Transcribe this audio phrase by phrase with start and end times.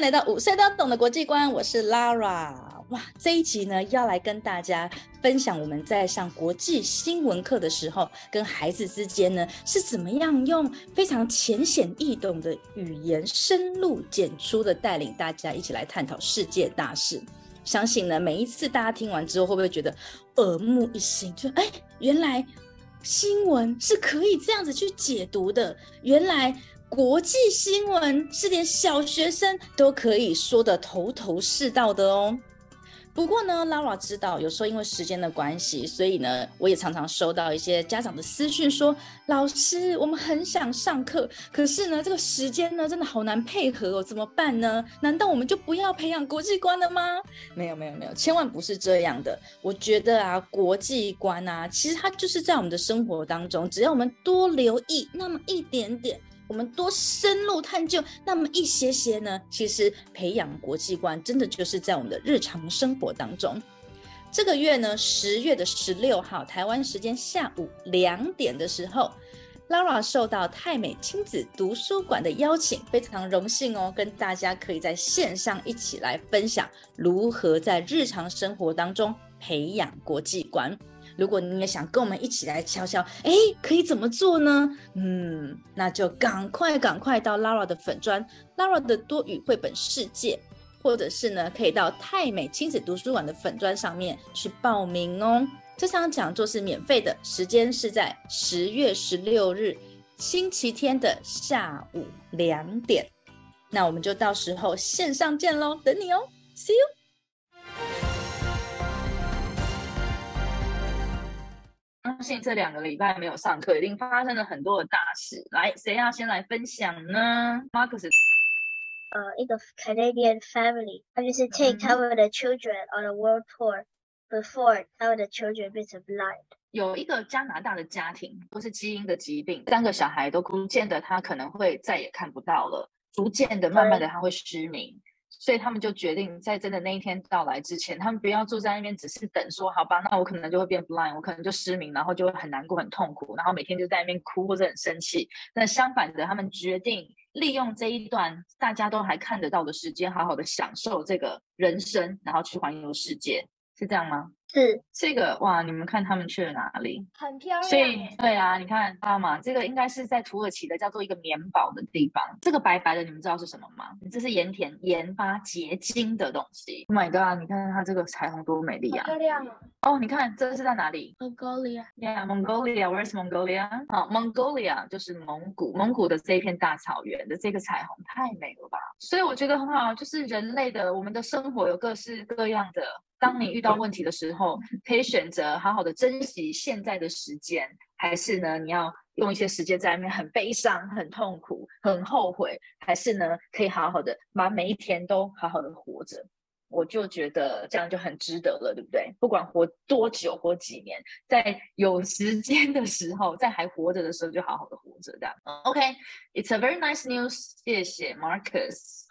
[0.00, 2.54] 迎来到五岁都懂的国际观，我是 Lara。
[2.88, 4.88] 哇，这一集呢要来跟大家
[5.20, 17.20] 分享我们在上国际新闻课的时候，跟孩子之间呢是怎么样用非常浅显易懂的语言，深入浅出的带领大家一起来探讨世界大事。
[17.62, 19.94] 相信呢，每一次大家听完之后，会不会觉得
[20.36, 21.34] 耳目一新？
[21.34, 21.66] 就哎，
[21.98, 22.42] 原来
[23.02, 26.56] 新闻是可以这样子去解读的，原来。
[26.90, 32.36] 国际新闻是连小学生都可以说的头头是道的哦。
[33.14, 38.94] 不过呢，Lara 知道有时候因为时间的关系，所以呢，我也常常收到一些家长的私讯说
[39.26, 44.84] ：“老师，我们很想上课，可是呢，这个时间呢真的好难配合哦，怎么办呢？
[45.00, 47.02] 难道我们就不要培养国际观了吗？”
[47.54, 49.38] 没有，没有，没有，千万不是这样的。
[49.62, 56.20] 我觉得啊，国际观啊，其实它就是在我们的生活当中，只要我们多留意那么一点点。
[56.50, 59.40] 我们多深入探究那么一些些呢？
[59.48, 63.62] 其实培养国际观，真的就是在我们的日常生活当中。
[64.32, 69.12] 这个月呢，十月的十六号，台湾时间下午两点的时候
[69.68, 80.76] ，Laura 受到泰美亲子读书馆的邀请，非常荣幸哦，跟大家可以在线上一起来分享如何在日常生活当中培养国际观。
[81.20, 84.68] 如果你也想跟我们一起来敲敲，哎，可以怎么做呢？
[84.94, 88.26] 嗯，那就赶快赶快到 Lara 的粉砖
[88.56, 90.40] ，Lara 的多语绘本世界，
[90.82, 95.46] 或者是呢，可以到泰美亲子读书馆的粉砖上面去报名哦。
[95.76, 99.76] 这场讲座是免费的，时间是在十月十六日
[100.16, 103.06] 星期天的下午两点。
[103.70, 106.18] 那我们就到时候线上见喽，等你哦
[106.56, 106.99] ，See you。
[112.02, 115.46] 相信这两个礼拜没有上课，一定发生了很多的大事。
[115.50, 118.08] 来，谁要先来分享呢？Marcus。
[119.10, 123.84] 呃，一个 Canadian family，他就是 take 他们的 children on a world tour
[124.30, 126.44] before 他们的 children become blind。
[126.70, 134.98] 有一个加拿大的家庭，都是基因的疾病，三个小孩都逐渐的，他可能会再也看不到了，逐渐的，慢慢的，他会失明。
[135.40, 145.26] 所以他们就决定在真的那一天到来之前，他们不要坐在那边，只是等说好吧，那我可能就会变 blind，我可能就失明，然后就会很难过、很痛苦，然后每天就在那边哭或者很生气。
[145.54, 153.48] 那相反的，他们决定利用这一段大家都还看得到的时间，好好的享受这个人生，然后去环游世界，
[153.78, 154.30] 是这样吗？
[154.52, 155.62] 是这个哇！
[155.62, 157.06] 你们看他们去了哪里？
[157.14, 157.62] 很漂亮。
[157.62, 159.38] 所以对啊，你看知道吗？
[159.40, 162.22] 这个应该是在土耳其的，叫做一个棉堡的地方。
[162.40, 163.90] 这个白白的，你们知道是什么吗？
[164.10, 166.84] 这是盐田研发结晶的东西。
[166.88, 167.40] Oh my god！
[167.40, 169.04] 你看它这个彩虹多美丽啊！
[169.04, 169.54] 漂亮啊！
[169.82, 171.84] 哦，你看这是在哪里？Mongolia。
[171.96, 172.88] Yeah，Mongolia。
[172.88, 173.68] Where's Mongolia？
[173.88, 175.72] 好，Mongolia 就是蒙古。
[175.76, 178.78] 蒙古的这一片大草原的这个彩虹太美了吧！
[178.98, 182.82] 所以我觉得很好，就是人类的我们的生活有各式各样的。
[183.20, 196.26] 当你遇到问题的时候，可以选择好好的珍惜现在的时间，还是呢，你要用一些时间在外面很悲伤、很痛苦、很后悔，还是呢，可以好好的把每一天都好好的活着？
[196.68, 199.12] 我就觉得这样就很值得了，对不对？
[199.18, 205.34] 不管活多久、活几年，在有时间的时候，在还活着的时候，就好好的活着，这样。
[205.64, 207.54] OK，It's a very nice news。
[207.64, 209.09] 谢谢 Marcus。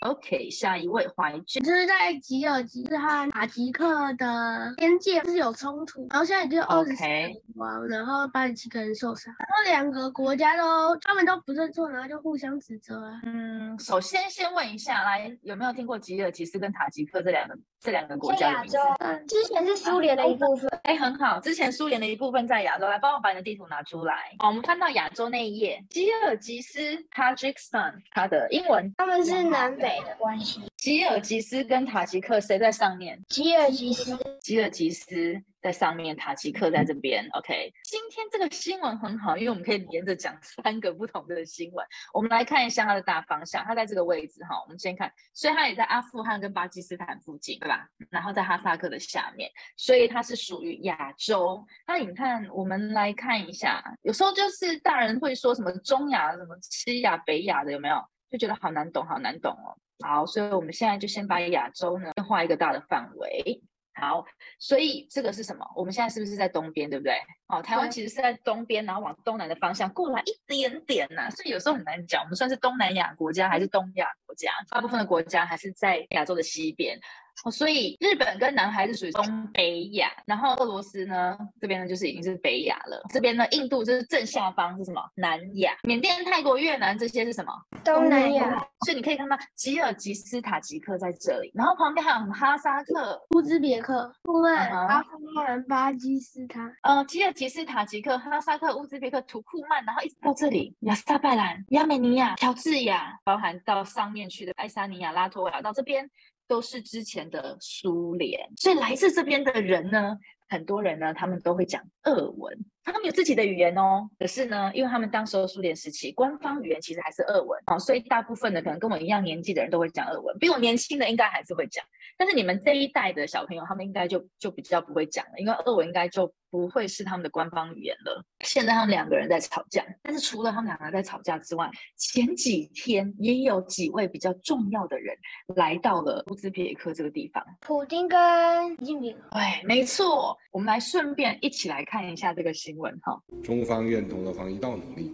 [0.00, 13.20] OK，下一位怀君，就是在吉尔吉斯和塔吉克的边界是有冲突，然后现在已经二十人亡，然后八十七个人受伤，然后两个国家都他们都不认错，然后就互相指责啊。
[13.24, 18.78] 嗯，首先先问一下，来有没有听过吉尔吉斯跟塔吉克这两个这两个国家的名字？
[19.00, 20.70] 嗯，之前是苏联的一部分。
[20.84, 22.86] 哎，很好，之前苏联的一部分在亚洲。
[22.86, 24.14] 来，帮我把你的地图拿出来。
[24.38, 26.78] 好，我们翻到亚洲那一页，吉尔吉斯
[27.10, 28.94] （Tajikistan），它的英文。
[28.96, 29.87] 他们是南北。
[30.06, 33.22] 的关系，吉尔吉斯跟塔吉克谁在上面？
[33.28, 37.28] 吉尔吉斯，吉尔吉斯在上面，塔吉克在这边。
[37.32, 41.84] OK，今天这个新闻很好，因为我们可以连着讲三个不同的新闻。
[42.12, 44.60] 我们来看一下它的大方向，它在这个位置哈。
[44.62, 47.86] 我们先看，所以它也在阿富汗跟巴基斯坦附近，对吧？
[48.10, 51.64] 然后在哈萨克的下面，所以它是属于亚洲。
[51.86, 57.96] 那你看，我们来看一下，有时候就是大人会说什么中亚、什么西亚、北亚的，有没有？
[58.30, 59.76] 就觉得好难懂，好难懂哦。
[60.06, 63.62] 好，所以我们现在就先把亚洲呢画一个大的范围。
[63.94, 64.24] 好，
[64.58, 65.66] 所以这个是什么？
[65.74, 67.14] 我们现在是不是在东边，对不对？
[67.48, 71.30] 哦，台湾其实是在东边，然后往东南的方向过来一点点呐。
[71.30, 74.52] 所以有时候很难讲，我们算是东南亚国家还是东亚国家？
[74.70, 76.98] 大部分的国家还是在亚洲的西边。
[77.44, 83.00] 哦，所以日本跟南海是属于东北亚，然后俄罗斯呢这边呢就是已经是北亚了。
[83.10, 85.00] 这边呢，印度就是正下方是什么？
[85.14, 85.72] 南亚。
[85.84, 87.52] 缅甸、泰国、越南这些是什么？
[87.84, 88.58] 东南亚。
[88.84, 96.72] 所以你可以看到吉尔吉斯塔吉克在这里，然后旁边还有什么哈萨克、乌兹别克、库曼、阿富汗、巴基斯坦。
[96.82, 106.10] 呃，吉尔吉斯塔吉克、哈萨克、乌兹别克、土库曼，然后一直到这里，亚萨拜兰、亚美尼亚、乔治亚，包含到上面去的爱沙尼亚、拉脱维亚，到这边。
[106.48, 110.16] 都是之前的苏联，所以来自这边的人呢，
[110.48, 112.58] 很多人呢，他们都会讲俄文。
[112.84, 121.84] 他们有自己的语言哦，可是呢，因为他们当时候苏联时期官方语言其实还是俄文哦，所以大部分的可能跟我一样年纪的人都会讲俄文，比我年轻的应该还是会讲。
[122.16, 128.24] 但是你们这一代的小朋友，他们应该就就比较不会讲了，因为俄文应该就不会是他们的官方语言了。
[128.40, 135.14] 现在他们两个人在吵架，但是除了他们两个人在吵架之外，前几天也有几位比较重要的人
[135.54, 139.16] 来到了乌兹别克这个地方，普京跟习近平。
[139.30, 143.20] 对，没错，我们来顺便一起来看一下这个新闻哈。
[143.42, 145.12] 中方愿同俄方一道努力，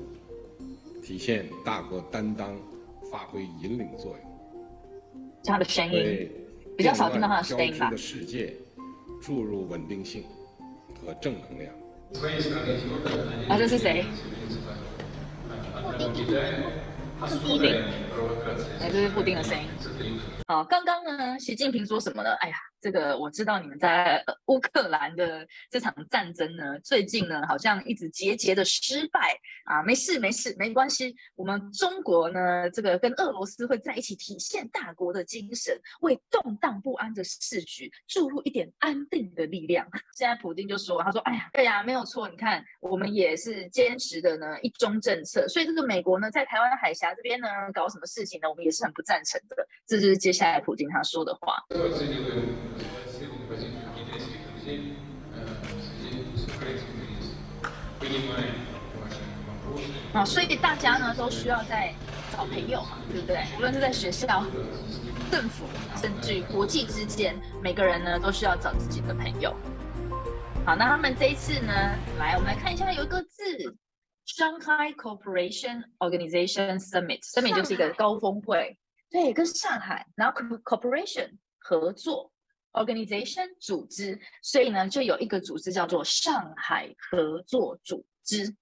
[1.03, 2.55] 体现大国担当，
[3.11, 4.31] 发挥引领作用。
[5.45, 6.31] 他的声音
[6.77, 7.91] 比较少听到他的声音吧。
[7.91, 8.55] 的世界
[9.21, 10.25] 注入稳定性
[11.05, 11.73] 和正能量。
[13.49, 14.05] 啊，这是谁？
[17.19, 18.04] 布丁。
[18.81, 19.69] 哎，这是布丁的声音。
[20.47, 22.31] 好，刚刚呢，习近平说什么呢？
[22.41, 22.57] 哎呀。
[22.85, 29.35] 这个我知道，你们在乌克兰的这场战争呢，最近呢好像一直节节的失败
[29.65, 29.83] 啊。
[29.83, 31.17] 没事没事，没关系。
[31.35, 39.89] 我们中国呢，这个跟俄罗斯会在一起，体现大国的精神，为动荡不安的世局注入一点安定的力量。
[40.15, 42.29] 现在普京就说，他说：“哎呀，对呀，没有错。
[42.29, 45.49] 你看，我们也是坚持的呢一中政策。
[45.49, 49.57] 所以这个美国呢，在台湾海峡这边呢搞什么事情呢，我们也是很不赞成的。
[49.87, 51.65] 这就是接下来普京他说的话。”
[60.13, 61.93] 啊，所以大家呢都需要在
[62.31, 63.45] 找朋友嘛，对不对？
[63.59, 64.45] 无论是在学校、
[65.29, 65.65] 政府，
[66.01, 69.53] 甚至于国际之间，每个人呢都需要找自己的朋友。
[70.65, 71.73] 好，那他们这一次呢，
[72.17, 73.34] 来我们来看一下，有一个字
[74.37, 78.79] ，Shanghai Cooperation Organization Summit，Summit 就是一个高峰会，
[79.11, 82.31] 对，跟上海，然后 Cooperation 合作。
[82.75, 88.57] Organization 组织，所以呢，就有一个组织叫做上海合作组织。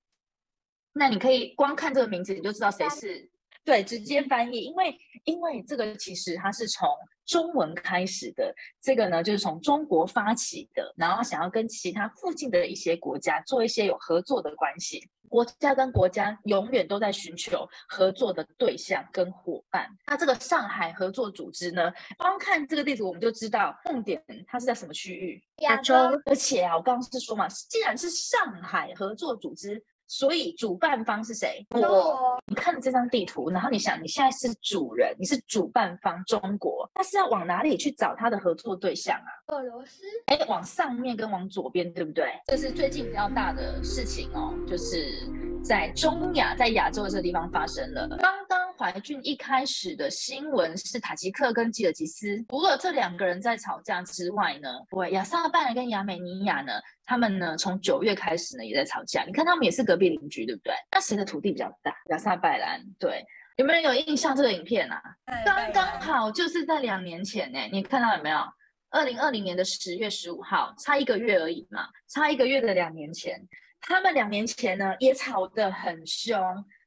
[0.93, 3.31] 那你可以光看这个名字，你就知道谁是
[3.64, 6.88] 对直接翻译，因为因为这个其实它是从
[7.25, 15.09] 中文开始的，这个呢就是从中国发起的，然后想要跟其他附近的一些国家做一些有合作的关系。
[15.29, 19.88] 国家跟国家永远都在寻求合作的对象跟伙伴。
[20.06, 21.91] 那这个上海合作组织呢？
[22.19, 25.43] 光看这个地图，我们就知道重点它是在什么区域？
[25.62, 25.94] 亚洲。
[26.26, 29.82] 而且啊，我刚刚是说嘛，既然是上海合作组织。
[30.12, 31.67] 所以主办方是谁？
[31.70, 32.38] 我。
[32.44, 39.31] 你看这张地图，然后你想，你现在是主人，你是主办方中国，他是要往哪里去找他的合作对象啊？
[39.47, 40.03] 俄罗斯。
[40.26, 42.26] 哎，往上面跟往左边，对不对？
[42.49, 45.31] 这是最近比较大的事情哦，就是
[45.62, 48.09] 在中亚，在亚洲的这个地方发生了。
[48.19, 56.73] 刚刚怀俊一开始的新闻是塔吉克跟吉尔吉斯，除了这两个人在吵架之外呢，对，亚萨拜兰跟亚美尼亚呢？
[57.05, 59.23] 他们呢，从九月开始呢，也在吵架。
[59.25, 60.75] 你看，他们也是隔壁邻居，对不对？
[60.91, 61.94] 那谁的土地比较大？
[62.11, 62.81] 亚萨拜兰。
[62.99, 63.25] 对，
[63.56, 65.00] 有没有人有印象这个影片啊？
[65.47, 68.39] 刚刚好就是在两年前呢，你看到有没有？
[68.91, 73.41] 二零二零年的十月十五号，差一个月而已嘛，差一个月的两年前，
[73.82, 76.41] 他们两年前呢也吵得很凶。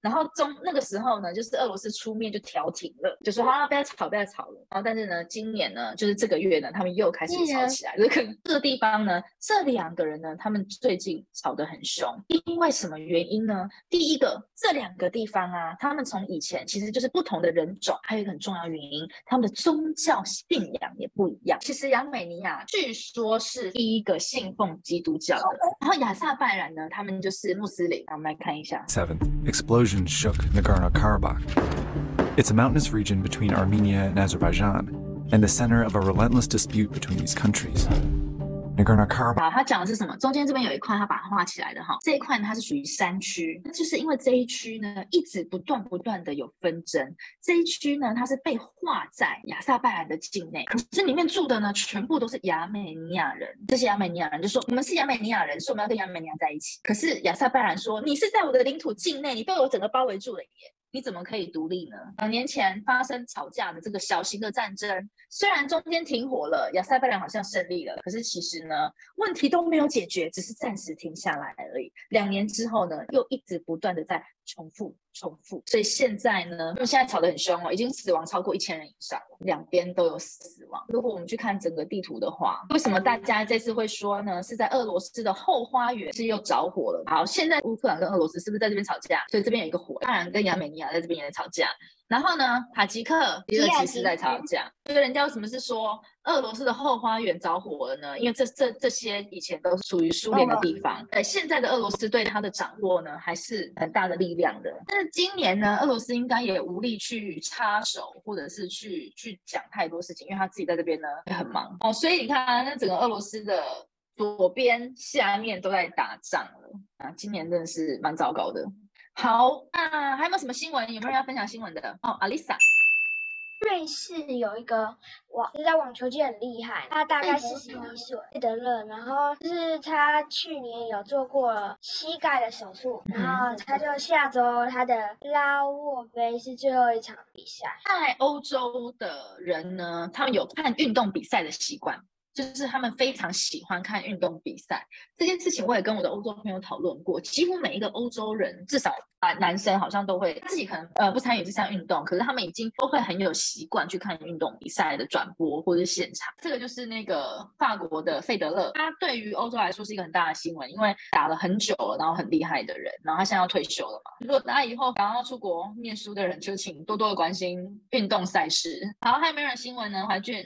[0.06, 4.68] 然后中那个时候呢，就是俄罗斯出面就调停了，就说好不要吵，不要吵了。
[4.70, 7.96] 然后但是呢，今年呢，就是这个月呢，他们又开始吵起来。
[8.08, 13.68] 可能这个地方呢，这两个人呢，他们最近吵得很凶，因为什么原因呢？
[13.90, 21.58] 第一个，这两个地方啊，他们从以前其实就是不同的人种，还有一个很重要原因，他们的宗教信仰也不一样。
[21.62, 28.04] 其实亚美尼亚据说是第一个信奉基督教的，然后亚萨拜然呢，他们就是穆斯林。
[28.12, 28.86] 我们来看一下。
[28.88, 29.95] Seven explosion.
[30.04, 32.38] Shook Nagorno Karabakh.
[32.38, 36.92] It's a mountainous region between Armenia and Azerbaijan, and the center of a relentless dispute
[36.92, 37.88] between these countries.
[39.40, 40.16] 好，他讲的是什么？
[40.18, 41.98] 中间这边有一块，他把它画起来的哈。
[42.02, 47.16] 这一块呢，它是属于山区，那就是因为这一区呢，一直不断不断的有纷争。
[47.42, 53.50] 这一区呢，它是被划在亚萨拜兰的境内，可是里面住的呢，全部都是亚美尼亚人。
[53.68, 60.50] 这些亚美尼亚人就说：“我们是亚美尼亚人，说我们要跟亚美尼亚在一起。”可是亚萨拜兰说：“你是在我的领土境内，你被我整个包围住了耶。”
[60.96, 61.98] 你怎么可以独立呢？
[62.20, 71.92] 两年前发生吵架的这个小型的战争，虽然中间停火了，亚塞拜然好像胜利了，可是其实呢，问题都没有解决，只是暂时停下来而已。
[72.12, 74.96] 两年之后呢，又一直不断的在重复。
[75.18, 80.84] 重复，所以现在呢，他们现在吵得很凶哦，已经死亡超过一千人以上了，两边都有死亡。
[80.90, 84.44] 如果我们去看整个地图的话，为什么大家这次会说呢？
[84.44, 87.02] 是在俄罗斯的后花园是又着火了？
[87.06, 89.24] 好，现在乌克兰跟俄罗斯是不是在这边吵架？
[89.32, 91.70] 所以这边有一个火，当然跟亚美尼亚在这边也在吵架。
[92.10, 94.70] 然后呢，塔吉克也有骑士在吵架。
[94.84, 98.18] 这个人家为什么是说俄罗斯的后花园着火了呢？
[98.20, 104.72] 因为这这这些以前都是属于苏联的地方，呃，现在的俄罗斯对它的掌握呢还是很大的力量的。
[104.88, 111.94] 但是今年呢，俄罗斯应该也无力去插手，或者是去去讲太多事情，因为他自己在这边呢也很忙哦。
[111.94, 113.64] 所以你看，那整个俄罗斯的
[114.16, 117.12] 左边、下面都在打仗了啊！
[117.18, 118.66] 今年真的是蛮糟糕的。
[119.14, 120.86] 好，那还有没有什么新闻？
[120.94, 122.00] 有没有人要分享新闻的？
[122.02, 122.58] 哦，阿丽莎，
[123.68, 124.96] 瑞士有一个
[125.30, 137.80] 网，就是在网球界很厉害，他大概四十一岁，费德勒，然后就是他去年有做过膝盖的手术，然后他就下周他的拉沃杯是最后一场比赛。
[137.86, 142.04] 在欧洲的人呢，他们有看运动比赛的习惯。
[142.36, 144.86] 就是他们非常喜欢看运动比赛
[145.18, 147.20] 这件事情，我也跟我的欧洲朋友讨论过。
[147.22, 156.34] 几乎每一个欧洲人，至少啊男生好像都会自己可能呃不参与这项运动，可是他们已经都会很有习惯去看运动比赛的转播或者现场。
[156.42, 164.12] 这个就是那个法国的费德勒，他对于欧洲来说是一个很大的新闻，因为打了很久了，然后很厉害的人，然后他现在要退休了嘛。
[164.20, 168.82] 如果大家以后想要出国念书的人，就请多多的关心运动赛事。
[169.00, 170.06] 好，还有没有新闻呢？
[170.06, 170.44] 怀俊。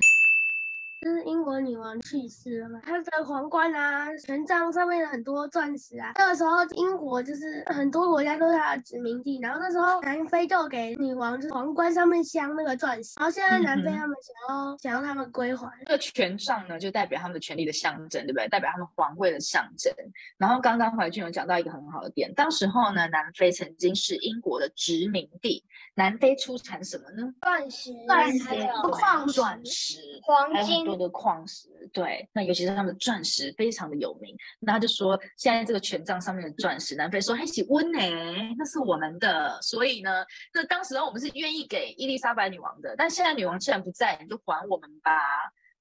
[1.01, 18.49] 就是英国女王去世了嘛，她的皇冠啊、权杖上面的很多钻石啊，那个时候英国就是很多国家都是她的殖民地，然后那时候南非就给女王就是皇冠上面镶那个钻石，然后现在南非他们想要想要他们归还这个权杖呢，就代表他们的权力的象征，对不对？
[18.49, 19.93] 代表他们皇位的象征。
[20.37, 25.63] 然后刚刚怀俊有讲到一个很好的点，当时候呢，南非曾经是英国的殖民地，
[25.95, 27.33] 南非出产什么呢？
[27.39, 28.45] 钻石、钻石、
[28.91, 30.88] 矿钻石、黄金。
[30.97, 34.35] 多的矿石，对，那尤其是他们的钻石非常的有名。
[34.59, 37.99] 那他就说，现在这个权杖上面的钻石，南非说嘿喜温呢，
[38.57, 39.61] 那是我们的。
[39.61, 45.11] 所以呢，那当时我们是愿意给伊丽莎白女王的，但现在女王既然不在，你就还我们吧。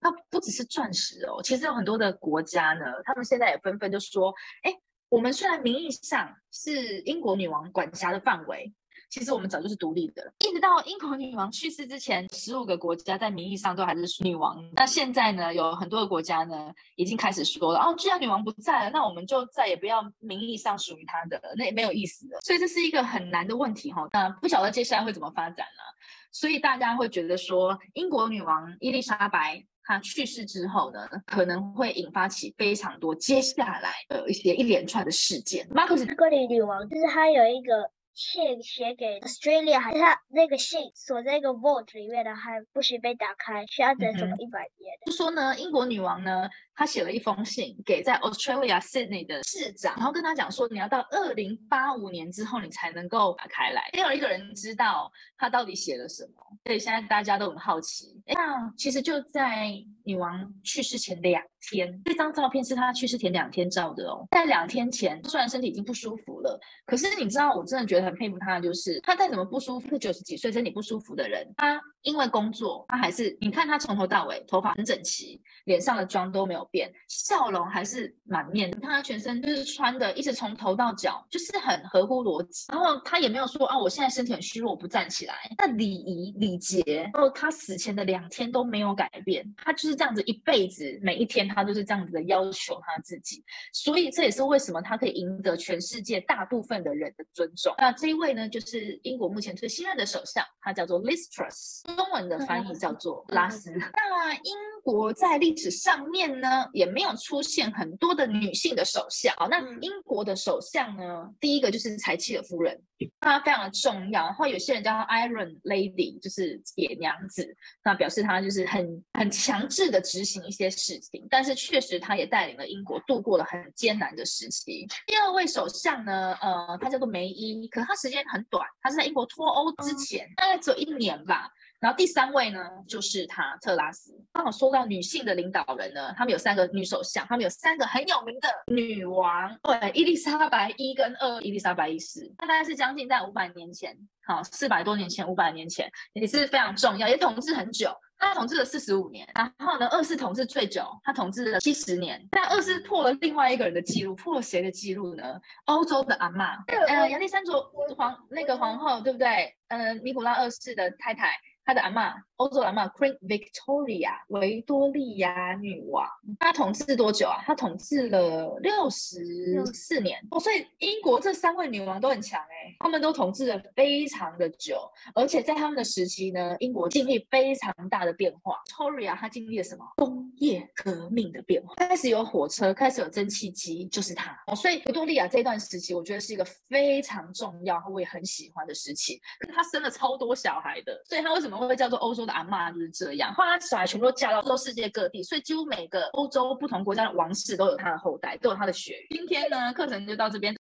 [0.01, 4.73] 那不只是钻石哦，其实有很多的国家呢，他们现在也纷纷就说，哎，
[5.09, 8.73] 我们虽然名义上是英国女王管辖的范围。
[9.11, 14.63] 其实我们早就是独立的，一直到英国女王去世之前，十五个国家在名义上都还是女王。
[14.75, 22.39] 那现在呢，有很多的国家呢，已经开始说了，哦，既然女王不在了，那我们就再也不要名义上属于她的，那也没有意思了。
[22.43, 24.07] 所以这是一个很难的问题哈。
[24.13, 25.83] 那不晓得接下来会怎么发展呢？
[26.31, 35.67] 所以大家会觉得说，英国女王伊丽莎白她去世之后呢，可能会引发起非常多接下来的一些一连串的事件。
[35.71, 37.91] 马克思格里女王就是她有一个。
[38.19, 44.93] 信写给 Australia，还是他那个信锁在一个 vault 里面的，还不许被打开，需要等什么一百年？
[45.07, 53.89] 就说呢，英国女王呢，她写了一封信给在 Australia Sydney 的市长，然后跟他讲说，你要到二零八五年之后，你才能够打开来。
[53.93, 58.21] 没有一个人知道他到底写了什么，所以现在大家都很好奇。
[58.27, 59.73] 那其实就在
[60.05, 64.27] 女王去世前两天，这张照片是她去世前两天照的哦。
[64.33, 68.08] 在两天前，虽然身体已经不舒服了，可是你知道，我真的觉得。
[68.09, 78.71] 很佩服他的就是，他再怎么不舒服，九十几岁身体不舒服的人，他因为工作，他还是你看他从头到尾头发很整齐，脸上的妆都没有变，笑容还是满面。
[78.71, 78.79] 的。
[78.81, 82.67] 他全身就是穿的，一直从头到脚就是很合乎逻辑。
[82.73, 85.35] 然后他也没有说啊，我现在身体很虚弱，我不站起来。
[85.59, 93.43] 那礼仪礼节，然后他死前的两天都没有改变，他就是这样子一辈子，每一天他都是这样子的要求他自己。
[93.73, 97.75] 所以这也是为什么他可以赢得全世界大部分的人的尊重。
[97.79, 103.73] 那这一位呢，就是英国目前最新任的首相，他叫做 Liz Truss，中文的翻译叫做拉斯。
[103.73, 109.35] 那英国在历史上面呢，也没有出现很多的女性的首相。
[109.37, 112.81] 好，那英国的首相呢，第一个就是柴契尔夫人，
[113.21, 114.27] 她非常的重要。
[114.27, 121.27] 然后有些人叫她 Iron Lady，就是铁娘子，那表示她就是很很强制的执行一些事情。
[121.29, 124.87] 但是确实，她也带领了英国度过了很艰难的时期。
[125.07, 131.49] 第二位首相呢，呃，她叫做梅伊，可她时间很短，她是在英国脱欧之前，大概只有一年吧。
[131.81, 134.13] 然后第三位呢，就是她特拉斯。
[134.33, 147.95] 刚好说到女性的领导人呢，他们有三个女首相，他们有三个很有名的女王，对，伊丽莎白一跟二，伊丽莎白一世，那大概是将近在五百年前，好，四百多年前，五百年前也是非常重要，也统治很久。
[148.19, 152.21] 他统治了四十五年，然后呢，二世统治最久，他统治了七十年。
[152.31, 155.23] 但二世破了另外一个人的记录，破了谁的记录呢？
[155.67, 156.57] 欧洲的阿妈，
[156.89, 157.63] 呃，亚历山卓
[157.97, 159.55] 皇那个皇后，对不对？
[159.69, 161.31] 呃，尼古拉二世的太太。
[161.69, 166.09] 他的阿妈，欧洲阿妈 Queen Victoria 维多利亚女王，
[166.41, 167.43] 她统治多久啊？
[167.45, 170.41] 她统治了六十四年哦。
[170.41, 174.81] 所以英国这三位女王都很强哎，她们都统治了非常的久，
[175.15, 178.55] 而且在他们的时期呢，英国经历非常大的变化。
[178.71, 179.85] Victoria 她经历了什么？
[179.97, 184.57] 工业革命的变化，开始有火车，开始有蒸汽机，就是她哦。
[184.57, 189.21] 所以维多利亚这段时期，我觉得是一个非常重要，我也很喜欢的时期。
[189.39, 191.58] 可是她生了超多小孩的，所以她为什么？
[191.67, 198.95] 会叫做欧洲的阿妈就是这样，后来小孩全部都嫁到欧洲世界各地，所以几乎每个欧洲不同国家的王室都有他的后代，都有他的血。
[199.11, 200.55] 今天呢，课程就到这边。